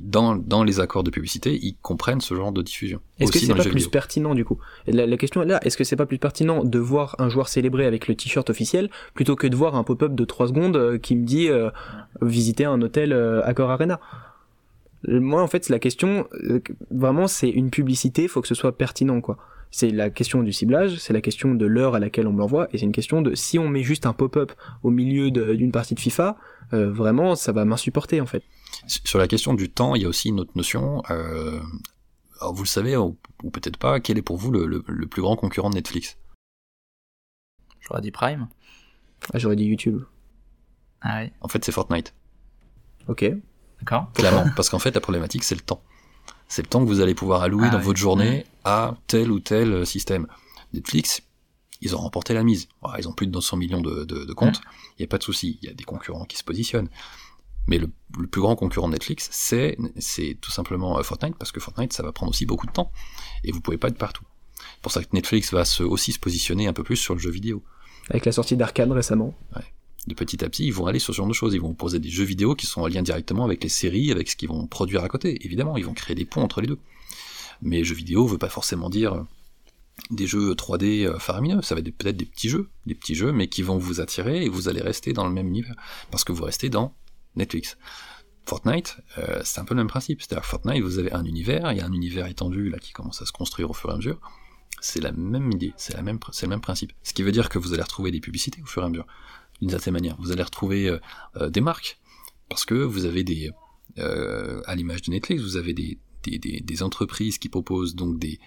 [0.01, 3.01] dans, dans les accords de publicité, ils comprennent ce genre de diffusion.
[3.19, 4.57] Est-ce que c'est pas plus pertinent du coup?
[4.87, 7.47] La, la, question est là, est-ce que c'est pas plus pertinent de voir un joueur
[7.47, 10.97] célébré avec le t-shirt officiel plutôt que de voir un pop-up de 3 secondes euh,
[10.97, 11.49] qui me dit
[12.21, 13.99] visiter un hôtel Accor Arena
[15.07, 16.27] moi en fait la question
[16.91, 19.37] vraiment c'est une publicité faut que ce soit pertinent quoi
[19.71, 22.67] c'est la question du ciblage, c'est la question de l'heure à laquelle on me l'envoie,
[22.73, 24.51] et c'est une question de si on met juste un pop-up
[24.81, 26.37] au milieu d'une partie de FIFA,
[26.71, 28.43] vraiment, ça va m'insupporter en fait.
[28.87, 31.01] Sur la question du temps, il y a aussi une autre notion.
[31.01, 33.17] alors vous le savez, ou,
[33.51, 36.17] peut-être pas, quel est pour vous le, plus grand concurrent de Netflix?
[37.89, 38.47] J'aurais dit Prime.
[39.33, 40.03] Ah, j'aurais dit YouTube.
[41.01, 41.31] Ah oui.
[41.41, 42.13] En fait, c'est Fortnite.
[43.07, 43.25] Ok.
[43.79, 44.11] D'accord.
[44.13, 45.81] Clairement, parce qu'en fait, la problématique, c'est le temps.
[46.47, 47.83] C'est le temps que vous allez pouvoir allouer Ah dans oui.
[47.85, 50.27] votre journée à tel ou tel euh, système.
[50.73, 51.21] Netflix,
[51.81, 52.67] ils ont remporté la mise.
[52.97, 54.61] Ils ont plus de 200 millions de, de, de comptes.
[54.97, 55.57] Il n'y a pas de souci.
[55.61, 56.89] Il y a des concurrents qui se positionnent.
[57.67, 59.77] Mais le, le plus grand concurrent de Netflix, c'est
[60.41, 62.91] tout simplement euh, Fortnite, parce que Fortnite, ça va prendre aussi beaucoup de temps.
[63.43, 64.25] Et vous pouvez pas être partout.
[64.73, 67.19] C'est pour ça que Netflix va se, aussi se positionner un peu plus sur le
[67.19, 67.63] jeu vidéo.
[68.09, 69.33] Avec la sortie d'Arcane récemment.
[70.07, 71.53] de petit à petit, ils vont aller sur ce genre de choses.
[71.53, 74.29] Ils vont proposer des jeux vidéo qui sont en lien directement avec les séries, avec
[74.29, 75.45] ce qu'ils vont produire à côté.
[75.45, 76.79] Évidemment, ils vont créer des ponts entre les deux.
[77.61, 79.23] Mais jeux vidéo veut pas forcément dire euh,
[80.11, 81.61] des jeux 3D euh, faramineux.
[81.61, 84.43] Ça va être peut-être des petits jeux, des petits jeux, mais qui vont vous attirer
[84.43, 85.75] et vous allez rester dans le même univers
[86.09, 86.95] parce que vous restez dans
[87.35, 87.77] Netflix.
[88.45, 90.21] Fortnite, euh, c'est un peu le même principe.
[90.21, 93.21] C'est-à-dire Fortnite, vous avez un univers, il y a un univers étendu là qui commence
[93.21, 94.19] à se construire au fur et à mesure.
[94.81, 96.93] C'est la même idée, c'est le même principe.
[97.03, 99.07] Ce qui veut dire que vous allez retrouver des publicités au fur et à mesure
[99.61, 100.15] d'une certaine manière.
[100.19, 100.99] Vous allez retrouver euh,
[101.37, 101.99] euh, des marques,
[102.47, 103.51] parce que vous avez des,
[103.97, 108.39] euh, à l'image de Netflix, vous avez des, des, entreprises qui proposent donc des,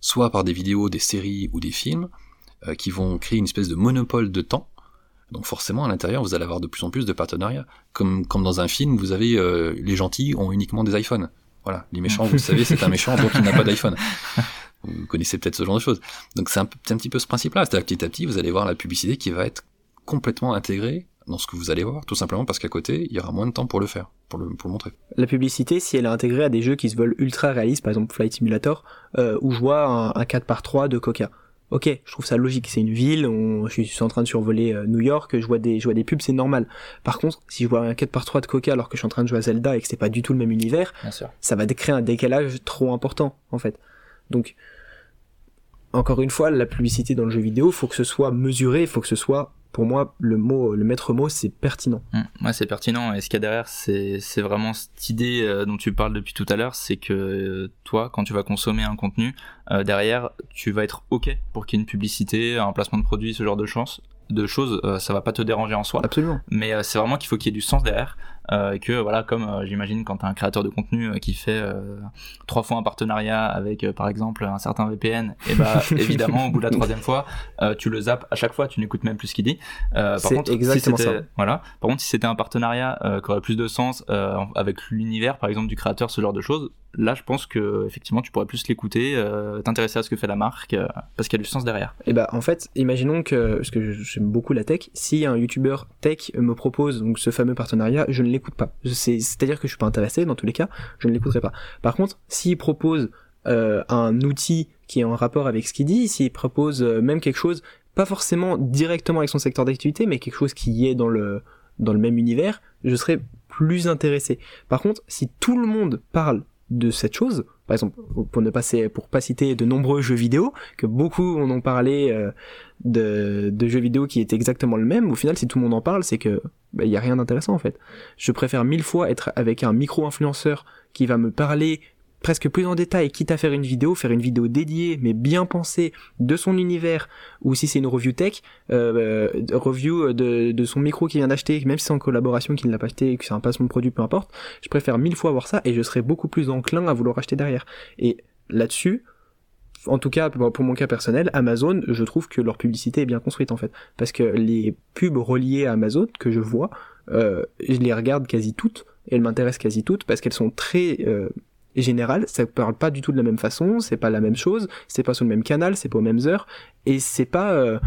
[0.00, 2.08] soit par des vidéos, des séries ou des films,
[2.76, 4.68] qui vont créer une espèce de monopole de temps.
[5.30, 7.66] Donc forcément, à l'intérieur, vous allez avoir de plus en plus de partenariats.
[7.92, 9.36] Comme, comme dans un film, vous avez
[9.80, 11.30] les gentils ont uniquement des iPhones.
[11.64, 13.94] Voilà, les méchants, vous le savez, c'est un méchant, donc il n'a pas d'iPhone.
[14.84, 16.00] Vous connaissez peut-être ce genre de choses.
[16.36, 17.64] Donc c'est un, petit peu ce principe-là.
[17.64, 19.64] C'est-à-dire petit à petit, vous allez voir la publicité qui va être
[20.04, 23.20] complètement intégrée dans ce que vous allez voir, tout simplement parce qu'à côté, il y
[23.20, 24.92] aura moins de temps pour le faire, pour le, pour le montrer.
[25.16, 27.90] La publicité, si elle est intégrée à des jeux qui se veulent ultra réalistes, par
[27.90, 28.82] exemple Flight Simulator,
[29.18, 31.30] euh, où je vois un, un 4x3 de Coca.
[31.70, 34.72] Ok, je trouve ça logique, c'est une ville, on, je suis en train de survoler
[34.72, 36.66] euh, New York, je vois des, je vois des pubs, c'est normal.
[37.04, 39.22] Par contre, si je vois un 4x3 de Coca alors que je suis en train
[39.22, 41.28] de jouer à Zelda et que c'est pas du tout le même univers, Bien sûr.
[41.42, 43.78] ça va créer un décalage trop important en fait.
[44.30, 44.54] Donc
[45.92, 49.00] encore une fois, la publicité dans le jeu vidéo, faut que ce soit mesuré, faut
[49.00, 52.02] que ce soit pour moi le mot le maître mot c'est pertinent.
[52.12, 52.46] Mm.
[52.46, 53.12] Ouais, c'est pertinent.
[53.12, 56.12] Et ce qu'il y a derrière, c'est c'est vraiment cette idée euh, dont tu parles
[56.12, 59.34] depuis tout à l'heure, c'est que euh, toi, quand tu vas consommer un contenu,
[59.70, 63.04] euh, derrière, tu vas être ok pour qu'il y ait une publicité, un placement de
[63.04, 64.00] produit, ce genre de chance
[64.30, 66.02] de choses, ça va pas te déranger en soi.
[66.04, 66.38] Absolument.
[66.50, 68.18] mais c'est vraiment qu'il faut qu'il y ait du sens derrière
[68.50, 71.52] et que voilà comme euh, j'imagine quand t'as un créateur de contenu euh, qui fait
[71.60, 71.98] euh,
[72.46, 76.50] trois fois un partenariat avec euh, par exemple un certain VPN et bah évidemment au
[76.50, 77.26] bout de la troisième fois
[77.62, 79.58] euh, tu le zappes à chaque fois tu n'écoutes même plus ce qu'il dit
[79.94, 81.12] Euh, par contre exactement si ça.
[81.36, 84.50] voilà par contre si c'était un partenariat euh, qui aurait plus de sens euh, en-
[84.54, 88.22] avec l'univers par exemple du créateur ce genre de choses là je pense que effectivement
[88.22, 91.38] tu pourrais plus l'écouter euh, t'intéresser à ce que fait la marque euh, parce qu'il
[91.38, 94.52] y a du sens derrière Et bah en fait, imaginons que parce que j'aime beaucoup
[94.54, 98.54] la tech, si un youtubeur tech me propose donc ce fameux partenariat, je ne l'écoute
[98.54, 98.72] pas.
[98.84, 101.52] C'est- C'est-à-dire que je suis pas intéressé dans tous les cas, je ne l'écouterai pas.
[101.82, 103.10] Par contre, s'il propose
[103.46, 107.20] euh, un outil qui est en rapport avec ce qu'il dit, s'il propose euh, même
[107.20, 107.62] quelque chose
[107.94, 111.42] pas forcément directement avec son secteur d'activité, mais quelque chose qui est dans le
[111.78, 114.38] dans le même univers, je serais plus intéressé.
[114.68, 117.98] Par contre, si tout le monde parle de cette chose, par exemple,
[118.30, 118.60] pour ne pas,
[118.92, 122.30] pour citer de nombreux jeux vidéo, que beaucoup en ont parlé euh,
[122.84, 125.80] de, jeux vidéo qui est exactement le même, au final, si tout le monde en
[125.80, 127.78] parle, c'est que bah, il y a rien d'intéressant en fait.
[128.16, 131.80] Je préfère mille fois être avec un micro-influenceur qui va me parler
[132.20, 135.46] presque plus en détail, quitte à faire une vidéo, faire une vidéo dédiée, mais bien
[135.46, 137.08] pensée de son univers,
[137.42, 141.62] ou si c'est une review tech, euh, euh, review de, son micro qu'il vient d'acheter,
[141.64, 143.70] même si c'est en collaboration qu'il ne l'a pas acheté, que c'est un placement de
[143.70, 144.30] produit, peu importe,
[144.62, 147.36] je préfère mille fois voir ça et je serai beaucoup plus enclin à vouloir acheter
[147.36, 147.64] derrière.
[147.98, 148.18] Et
[148.50, 149.04] là-dessus,
[149.86, 153.20] en tout cas pour mon cas personnel, Amazon, je trouve que leur publicité est bien
[153.20, 156.70] construite en fait, parce que les pubs reliées à Amazon que je vois,
[157.10, 161.28] euh, je les regarde quasi toutes, elles m'intéressent quasi toutes parce qu'elles sont très euh,
[161.82, 164.68] générales, ça parle pas du tout de la même façon, c'est pas la même chose,
[164.88, 166.46] c'est pas sur le même canal, c'est pas aux mêmes heures,
[166.86, 167.78] et c'est pas euh,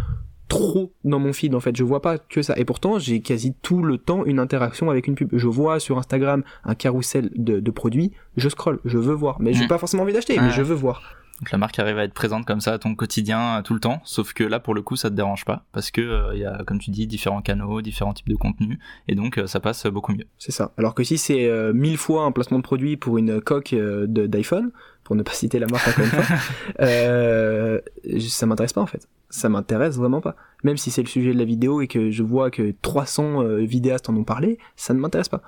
[0.47, 2.57] trop dans mon feed en fait, je vois pas que ça.
[2.57, 5.29] Et pourtant, j'ai quasi tout le temps une interaction avec une pub.
[5.33, 9.53] Je vois sur Instagram un carrousel de, de produits, je scroll, je veux voir, mais
[9.53, 9.69] j'ai Mm.
[9.69, 11.15] pas forcément envie d'acheter, mais je veux voir.
[11.41, 13.79] Donc la marque arrive à être présente comme ça à ton quotidien euh, tout le
[13.79, 16.39] temps, sauf que là pour le coup ça te dérange pas parce que euh, il
[16.41, 18.77] y a comme tu dis différents canaux, différents types de contenus
[19.07, 20.25] et donc euh, ça passe beaucoup mieux.
[20.37, 20.71] C'est ça.
[20.77, 24.05] Alors que si c'est euh, mille fois un placement de produit pour une coque euh,
[24.07, 24.71] de- d'iPhone,
[25.03, 26.35] pour ne pas citer la marque encore une fois,
[26.81, 27.79] euh,
[28.29, 29.07] ça m'intéresse pas en fait.
[29.31, 30.35] Ça m'intéresse vraiment pas.
[30.63, 33.57] Même si c'est le sujet de la vidéo et que je vois que 300 euh,
[33.65, 35.41] vidéastes en ont parlé, ça ne m'intéresse pas.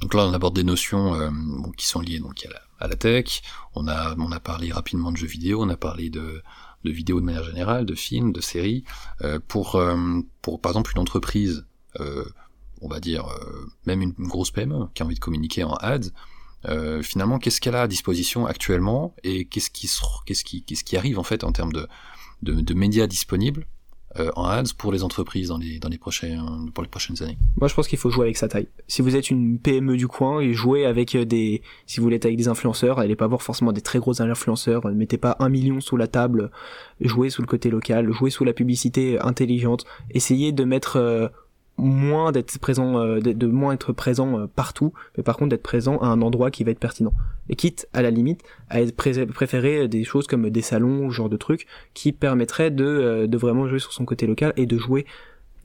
[0.00, 2.88] Donc là, on aborde des notions euh, bon, qui sont liées donc à la, à
[2.88, 3.42] la tech.
[3.74, 6.42] On a, on a parlé rapidement de jeux vidéo, on a parlé de,
[6.84, 8.84] de vidéos de manière générale, de films, de séries,
[9.48, 9.80] pour,
[10.42, 11.66] pour par exemple une entreprise,
[12.80, 13.26] on va dire
[13.86, 16.10] même une, grosse PME qui a envie de communiquer en ads,
[17.02, 19.90] finalement, qu'est-ce qu'elle a à disposition actuellement et qu'est-ce qui,
[20.26, 21.88] qu'est-ce qui, qu'est-ce qui arrive en fait en termes de,
[22.42, 23.77] de, médias disponibles euh,
[24.36, 25.52] en ads pour les entreprises
[26.74, 27.38] pour les prochaines années.
[27.60, 28.68] Moi, je pense qu'il faut jouer avec sa taille.
[28.86, 32.20] Si vous êtes une PME du coin, et jouez avec euh, des, si vous voulez
[32.22, 35.48] avec des influenceurs, allez pas voir forcément des très gros influenceurs, ne mettez pas un
[35.48, 36.50] million sous la table,
[37.00, 41.28] jouez sous le côté local, jouez sous la publicité intelligente, essayez de mettre euh,
[41.78, 45.98] moins d'être présent, euh, de, moins être présent euh, partout, mais par contre d'être présent
[45.98, 47.12] à un endroit qui va être pertinent.
[47.48, 51.36] Et quitte à la limite à être préférer des choses comme des salons, genre de
[51.36, 55.06] trucs, qui permettraient de, euh, de vraiment jouer sur son côté local et de jouer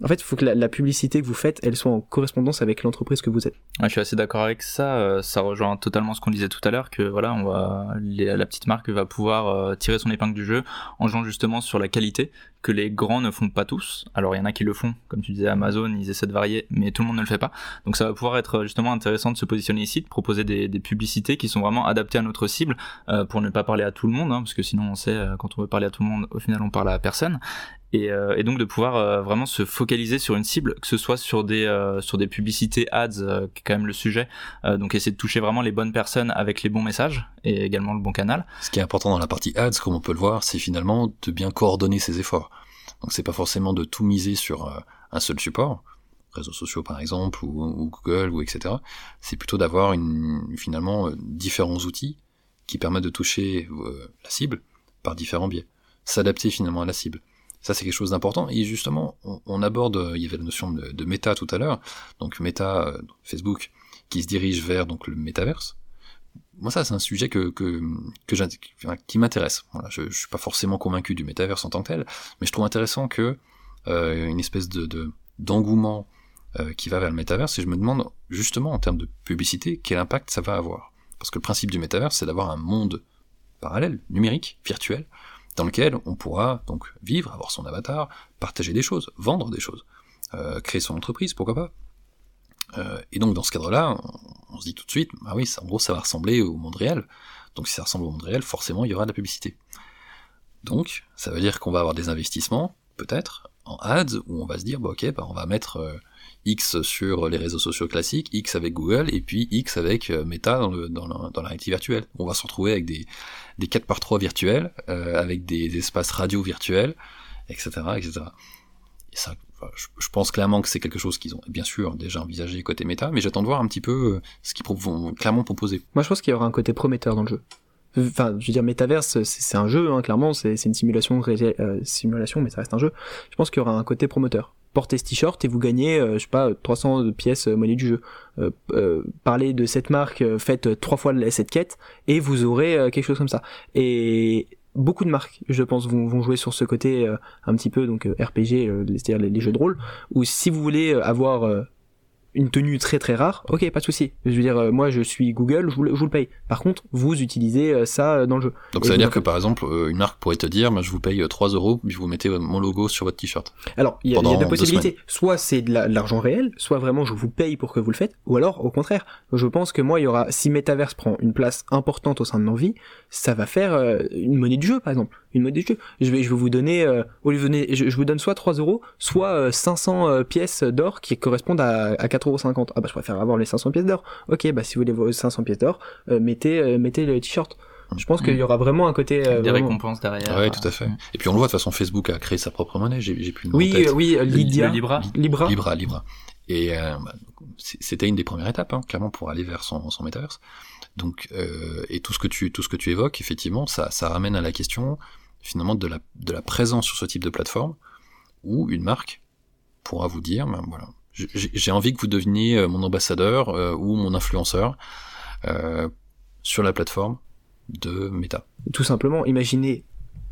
[0.03, 2.83] en fait, il faut que la, publicité que vous faites, elle soit en correspondance avec
[2.83, 3.55] l'entreprise que vous êtes.
[3.81, 4.95] je suis assez d'accord avec ça.
[4.95, 8.45] Euh, ça rejoint totalement ce qu'on disait tout à l'heure, que voilà, on va, la
[8.45, 10.63] petite marque va pouvoir euh, tirer son épingle du jeu
[10.99, 14.05] en jouant justement sur la qualité que les grands ne font pas tous.
[14.13, 16.33] Alors il y en a qui le font, comme tu disais Amazon, ils essaient de
[16.33, 17.51] varier, mais tout le monde ne le fait pas.
[17.85, 21.37] Donc ça va pouvoir être justement intéressant de se positionner ici, de proposer des, publicités
[21.37, 22.77] qui sont vraiment adaptées à notre cible,
[23.09, 25.17] euh, pour ne pas parler à tout le monde, hein, parce que sinon on sait
[25.39, 27.39] quand on veut parler à tout le monde, au final on parle à personne.
[27.95, 31.17] Euh, et, donc de pouvoir euh, vraiment se focaliser sur une cible, que ce soit
[31.17, 33.09] sur des euh, sur des publicités ads,
[33.53, 34.27] qui est quand même le sujet.
[34.63, 37.99] donc essayer de toucher vraiment les bonnes personnes avec les bons messages et également le
[37.99, 38.45] bon canal.
[38.61, 41.13] Ce qui est important dans la partie ads, comme on peut le voir, c'est finalement
[41.21, 42.49] de bien coordonner ses efforts.
[43.01, 45.83] Donc c'est pas forcément de tout miser sur un seul support,
[46.31, 48.75] réseaux sociaux par exemple ou, Google ou etc.
[49.21, 52.17] C'est plutôt d'avoir une, finalement différents outils
[52.65, 53.67] qui permettent de toucher
[54.23, 54.61] la cible
[55.03, 55.67] par différents biais,
[56.05, 57.21] s'adapter finalement à la cible.
[57.63, 58.49] Ça, c'est quelque chose d'important.
[58.49, 61.79] Et justement, on, aborde, euh, il y avait la notion de, méta tout à l'heure,
[62.19, 63.71] donc méta, euh, Facebook,
[64.09, 65.77] qui se dirige vers donc le métaverse.
[66.59, 67.81] Moi, ça, c'est un sujet que, que,
[68.27, 68.35] que
[69.07, 69.63] qui m'intéresse.
[69.89, 72.05] Je, je suis pas forcément convaincu du métaverse en tant que tel,
[72.39, 73.37] mais je trouve intéressant que
[73.87, 76.07] euh, une espèce de d'engouement
[76.77, 79.97] qui va vers le métaverse, et je me demande justement en termes de publicité quel
[79.97, 80.93] impact ça va avoir.
[81.17, 83.01] Parce que le principe du métaverse, c'est d'avoir un monde
[83.59, 85.07] parallèle, numérique, virtuel,
[85.55, 89.85] dans lequel on pourra donc vivre, avoir son avatar, partager des choses, vendre des choses,
[90.33, 91.71] euh, créer son entreprise, pourquoi pas.
[92.77, 93.97] Euh, et donc dans ce cadre-là,
[94.49, 96.75] on, se dit tout de suite, ah oui, en gros ça va ressembler au monde
[96.75, 97.05] réel.
[97.55, 99.57] Donc si ça ressemble au monde réel, forcément il y aura de la publicité.
[100.63, 104.57] Donc ça veut dire qu'on va avoir des investissements, peut-être, en ads, où on va
[104.57, 105.97] se dire, bah, ok, bah, on va mettre euh,
[106.45, 110.59] X sur les réseaux sociaux classiques, X avec Google, et puis X avec euh, Meta
[110.89, 112.05] dans, la, réalité virtuelle.
[112.19, 113.05] On va se retrouver avec des,
[113.59, 116.95] des 4 par 3 virtuels, euh, avec des, espaces radio virtuels,
[117.49, 117.71] etc.
[117.97, 118.21] etc.
[119.11, 119.35] Et ça,
[119.75, 123.11] je, pense clairement que c'est quelque chose qu'ils ont bien sûr déjà envisagé côté Meta,
[123.11, 125.81] mais j'attends de voir un petit peu euh, ce qu'ils vont clairement proposer.
[125.95, 127.41] Moi je pense qu'il y aura un côté prometteur dans le jeu.
[127.95, 131.21] Enfin, je veux dire, Metaverse, c'est un jeu, hein, clairement, c'est une simulation,
[131.83, 132.91] simulation, mais ça reste un jeu.
[133.29, 136.13] Je pense qu'il y aura un côté promoteur portez ce t-shirt et vous gagnez, euh,
[136.13, 138.01] je sais pas, 300 pièces euh, monnaie du jeu.
[138.39, 143.17] Euh, parlez de cette marque, faites trois fois cette quête et vous aurez quelque chose
[143.17, 143.43] comme ça.
[143.75, 147.07] Et beaucoup de marques, je pense, vont, vont jouer sur ce côté
[147.45, 149.77] un petit peu donc RPG, c'est-à-dire les, les, jeux de rôle,
[150.15, 151.65] ou si vous voulez avoir
[152.35, 154.13] une tenue très très rare, ok, pas de souci.
[154.25, 156.29] Je veux dire, euh, moi je suis Google, je vous, le, paye.
[156.47, 158.53] Par contre, vous utilisez euh, ça euh, dans le jeu.
[158.73, 161.23] Donc ça veut dire que par exemple, une marque pourrait te dire, je vous paye
[161.27, 163.53] 3 euros, puis vous mettez mon logo sur votre t-shirt.
[163.77, 164.97] Alors, il y, a deux possibilités.
[165.07, 168.13] soit c'est de l'argent réel, soit vraiment je vous paye pour que vous le faites,
[168.25, 171.33] ou alors au contraire, je pense que moi il y aura, si Metaverse prend une
[171.33, 172.75] place importante au sein de vies,
[173.09, 173.73] ça va faire
[174.11, 175.77] une monnaie du jeu par exemple une mode jeu.
[175.99, 178.35] Je vais, je vais vous donner, euh, au lieu de je, je, vous donne soit
[178.35, 182.65] 3 euros, soit 500 euh, euh, pièces d'or qui correspondent à, à 4,50 euros.
[182.75, 184.03] Ah bah je préfère avoir les 500 pièces d'or.
[184.27, 187.57] Ok, bah si vous voulez vos 500 pièces d'or, mettez, mettez le t-shirt.
[187.95, 190.35] Je pense qu'il y aura vraiment un côté des récompenses derrière.
[190.35, 190.89] Ouais, tout à fait.
[191.13, 193.01] Et puis on le voit de toute façon, Facebook a créé sa propre monnaie.
[193.01, 195.01] J'ai, j'ai plus le Oui, oui, Lydia, Libra.
[195.13, 196.05] Libra, Libra, Libra.
[196.47, 197.13] Et bah,
[197.57, 200.39] c'était une des premières étapes, hein, clairement, pour aller vers son, son métaverse.
[200.97, 204.09] Donc, euh, et tout ce que tu, tout ce que tu évoques, effectivement, ça, ça
[204.09, 204.97] ramène à la question
[205.41, 207.75] finalement de la, de la présence sur ce type de plateforme,
[208.43, 209.21] où une marque
[209.83, 213.95] pourra vous dire, ben voilà, j'ai envie que vous deveniez euh, mon ambassadeur euh, ou
[213.95, 214.77] mon influenceur
[215.45, 215.89] euh,
[216.41, 217.17] sur la plateforme
[217.69, 218.45] de Meta.
[218.73, 219.85] Tout simplement, imaginez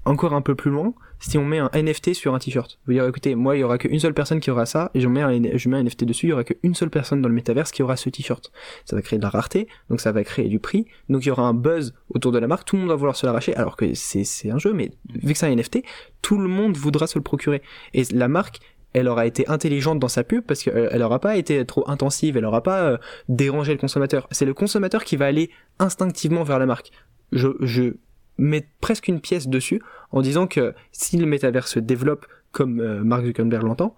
[0.06, 2.80] encore un peu plus loin, si on met un NFT sur un t-shirt.
[2.88, 5.08] Vous dire, écoutez, moi, il y aura qu'une seule personne qui aura ça, et je
[5.08, 7.36] mets un, je mets un NFT dessus, il y aura qu'une seule personne dans le
[7.36, 8.52] métaverse qui aura ce t-shirt.
[8.86, 11.32] Ça va créer de la rareté, donc ça va créer du prix, donc il y
[11.32, 13.78] aura un buzz autour de la marque, tout le monde va vouloir se l'arracher, alors
[13.78, 15.84] que c'est, c'est un jeu, mais vu que c'est un NFT,
[16.24, 17.62] tout le monde voudra se le procurer.
[17.94, 18.60] Et la marque,
[18.94, 22.44] elle aura été intelligente dans sa pub parce qu'elle n'aura pas été trop intensive, elle
[22.44, 22.98] n'aura pas euh,
[23.30, 24.28] dérangé le consommateur.
[24.32, 25.50] C'est le consommateur qui va aller
[25.80, 26.92] instinctivement vers la marque.
[27.32, 27.94] Je, je
[28.38, 33.04] mettre presque une pièce dessus en disant que si le métavers se développe comme euh,
[33.04, 33.96] Mark Zuckerberg l'entend,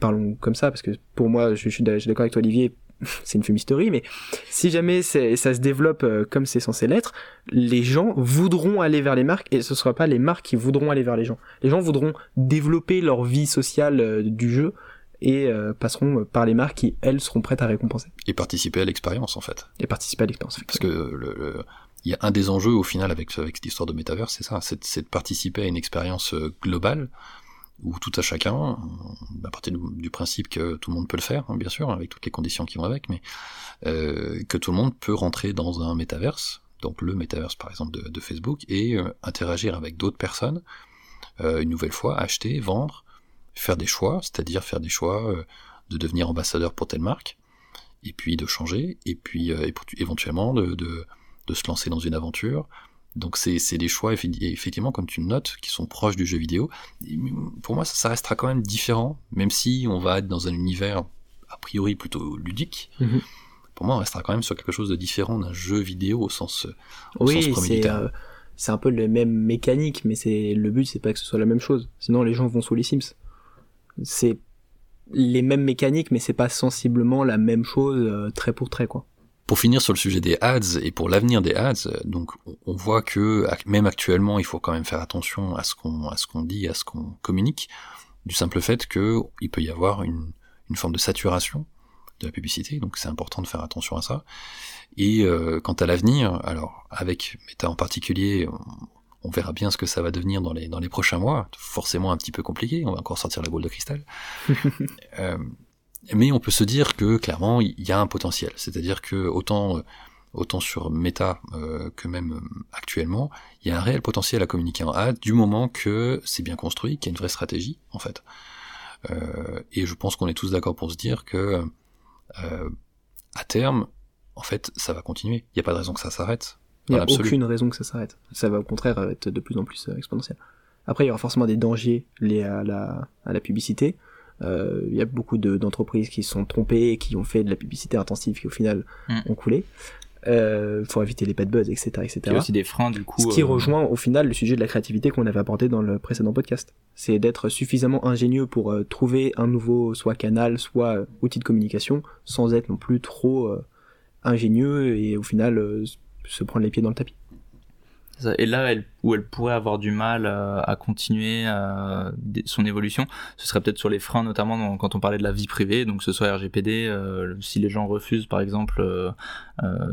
[0.00, 2.74] parlons comme ça parce que pour moi, je, suis d'accord avec toi Olivier,
[3.24, 4.02] c'est une fumisterie, mais
[4.50, 7.12] si jamais ça se développe euh, comme c'est censé l'être,
[7.50, 10.56] les gens voudront aller vers les marques et ce ne sera pas les marques qui
[10.56, 11.38] voudront aller vers les gens.
[11.62, 14.74] Les gens voudront développer leur vie sociale euh, du jeu
[15.20, 18.08] et euh, passeront par les marques qui, elles, seront prêtes à récompenser.
[18.26, 19.66] Et participer à l'expérience, en fait.
[19.80, 20.60] Et participer à l'expérience.
[20.64, 21.64] Parce que le,
[22.04, 24.44] il y a un des enjeux, au final, avec, avec cette histoire de métavers, c'est
[24.44, 27.08] ça, c'est de participer à une expérience globale
[27.82, 28.76] ou tout à chacun,
[29.44, 32.10] à partir du, principe que tout le monde peut le faire, hein, bien sûr, avec
[32.10, 33.22] toutes les conditions qui vont avec, mais
[33.86, 37.98] euh, que tout le monde peut rentrer dans un métaverse, donc le métaverse par exemple
[38.10, 40.62] de, Facebook, et euh, interagir avec d'autres personnes,
[41.40, 43.04] euh, une nouvelle fois, acheter, vendre,
[43.54, 45.34] faire des choix, c'est-à-dire faire des choix
[45.90, 47.38] de devenir ambassadeur pour telle marque,
[48.04, 49.52] et puis de changer, et puis
[49.96, 52.68] éventuellement de, de se lancer dans une aventure,
[53.16, 56.70] donc c'est des choix, effectivement, comme tu le notes, qui sont proches du jeu vidéo.
[57.62, 61.04] Pour moi, ça, restera quand même différent, même si on va être dans un univers
[61.48, 62.90] a priori plutôt ludique.
[63.00, 63.20] Mhm.
[63.74, 66.28] Pour moi, on restera quand même sur quelque chose de différent d'un jeu vidéo au
[66.28, 66.66] sens,
[67.18, 67.52] au oui,
[67.84, 68.08] euh,
[68.56, 71.38] c'est un peu le même mécanique, mais c'est le but, c'est pas que ce soit
[71.38, 71.88] la même chose.
[72.00, 73.14] Sinon, les gens vont sous les Sims.
[74.02, 74.38] C'est
[75.12, 79.06] les mêmes mécaniques, mais c'est pas sensiblement la même chose, euh, trait pour trait, quoi.
[79.48, 82.32] Pour finir sur le sujet des ads et pour l'avenir des ads, donc
[82.66, 86.18] on voit que même actuellement, il faut quand même faire attention à ce qu'on à
[86.18, 87.70] ce qu'on dit, à ce qu'on communique,
[88.26, 90.32] du simple fait que il peut y avoir une,
[90.68, 91.64] une forme de saturation
[92.20, 94.24] de la publicité, donc c'est important de faire attention à ça.
[94.98, 98.46] Et euh, quant à l'avenir, alors avec Meta en particulier,
[99.22, 101.48] on, verra bien ce que ça va devenir dans les dans les prochains mois.
[101.56, 104.04] Forcément un petit peu compliqué, on va encore sortir la boule de cristal.
[105.18, 105.38] euh,
[106.14, 109.78] mais on peut se dire que clairement il y a un potentiel, c'est-à-dire que autant
[109.78, 109.82] euh,
[110.32, 113.30] autant sur Meta euh, que même euh, actuellement,
[113.62, 116.56] il y a un réel potentiel à communiquer en ad du moment que c'est bien
[116.56, 118.22] construit, qu'il y a une vraie stratégie en fait.
[119.72, 121.62] et je pense qu'on est tous d'accord pour se dire que
[122.34, 123.86] à terme,
[124.34, 125.44] en fait, ça va continuer.
[125.54, 126.58] Il n'y a pas de raison que ça s'arrête.
[126.88, 128.18] Il n'y a aucune raison que ça s'arrête.
[128.32, 130.36] Ça va au contraire être de plus en plus exponentiel.
[130.86, 133.96] Après, il y aura forcément des dangers liés à la, à la publicité.
[134.40, 137.56] Il euh, y a beaucoup d'entreprises qui se sont trompées qui ont fait de la
[137.56, 139.20] publicité intensive qui au final mm.
[139.26, 139.64] ont coulé.
[140.26, 142.20] Euh, faut éviter les bad buzz, etc., etc.
[142.26, 143.20] Il y a aussi des freins du coup.
[143.20, 145.80] Ce qui euh, rejoint au final le sujet de la créativité qu'on avait abordé dans
[145.80, 146.74] le précédent podcast.
[146.94, 152.02] C'est d'être suffisamment ingénieux pour euh, trouver un nouveau soit canal, soit outil de communication,
[152.24, 153.56] sans être non plus trop
[154.24, 155.84] ingénieux et au final
[156.24, 157.14] se prendre les pieds dans le tapis.
[158.38, 162.10] Et là, où elle pourrait avoir du mal euh, à continuer euh,
[162.44, 165.46] son évolution, ce serait peut-être sur les freins, notamment quand on parlait de la vie
[165.46, 168.82] privée, donc ce soit RGPD, euh, si les gens refusent, par exemple,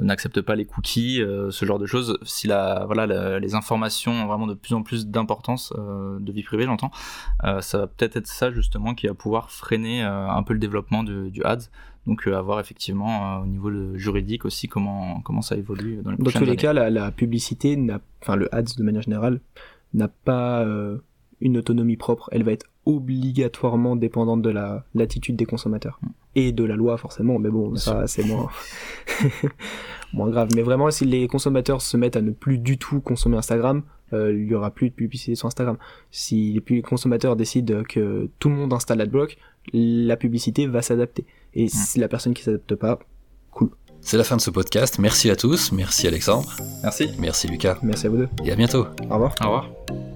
[0.01, 4.73] n'acceptent pas les cookies, ce genre de choses, si les informations ont vraiment de plus
[4.73, 6.91] en plus d'importance de vie privée, j'entends,
[7.61, 11.31] ça va peut-être être ça justement qui va pouvoir freiner un peu le développement du,
[11.31, 11.69] du ads.
[12.07, 16.11] Donc euh, à voir effectivement euh, au niveau juridique aussi comment comment ça évolue dans
[16.11, 17.77] les Dans tous les cas, la, publicité,
[18.21, 19.41] enfin le ads de manière générale,
[19.93, 20.99] n'a pas euh,
[21.41, 22.29] une autonomie propre.
[22.31, 26.07] Elle va être obligatoirement dépendante de la l'attitude des consommateurs mm.
[26.35, 27.39] et de la loi forcément.
[27.39, 28.49] Mais bon, ça c'est moins
[30.13, 30.49] moins grave.
[30.55, 34.47] Mais vraiment, si les consommateurs se mettent à ne plus du tout consommer Instagram, il
[34.47, 35.77] y aura plus de publicité sur Instagram.
[36.09, 39.37] Si les consommateurs décident que tout le monde installe AdBlock,
[39.73, 41.25] la publicité va s'adapter.
[41.55, 42.99] Et si la personne qui s'adapte pas,
[43.51, 43.69] cool.
[44.01, 44.99] C'est la fin de ce podcast.
[44.99, 45.71] Merci à tous.
[45.71, 46.55] Merci Alexandre.
[46.83, 47.09] Merci.
[47.17, 47.77] Merci Lucas.
[47.81, 48.29] Merci à vous deux.
[48.43, 48.85] Et à bientôt.
[49.09, 49.35] Au revoir.
[49.41, 50.14] Au revoir.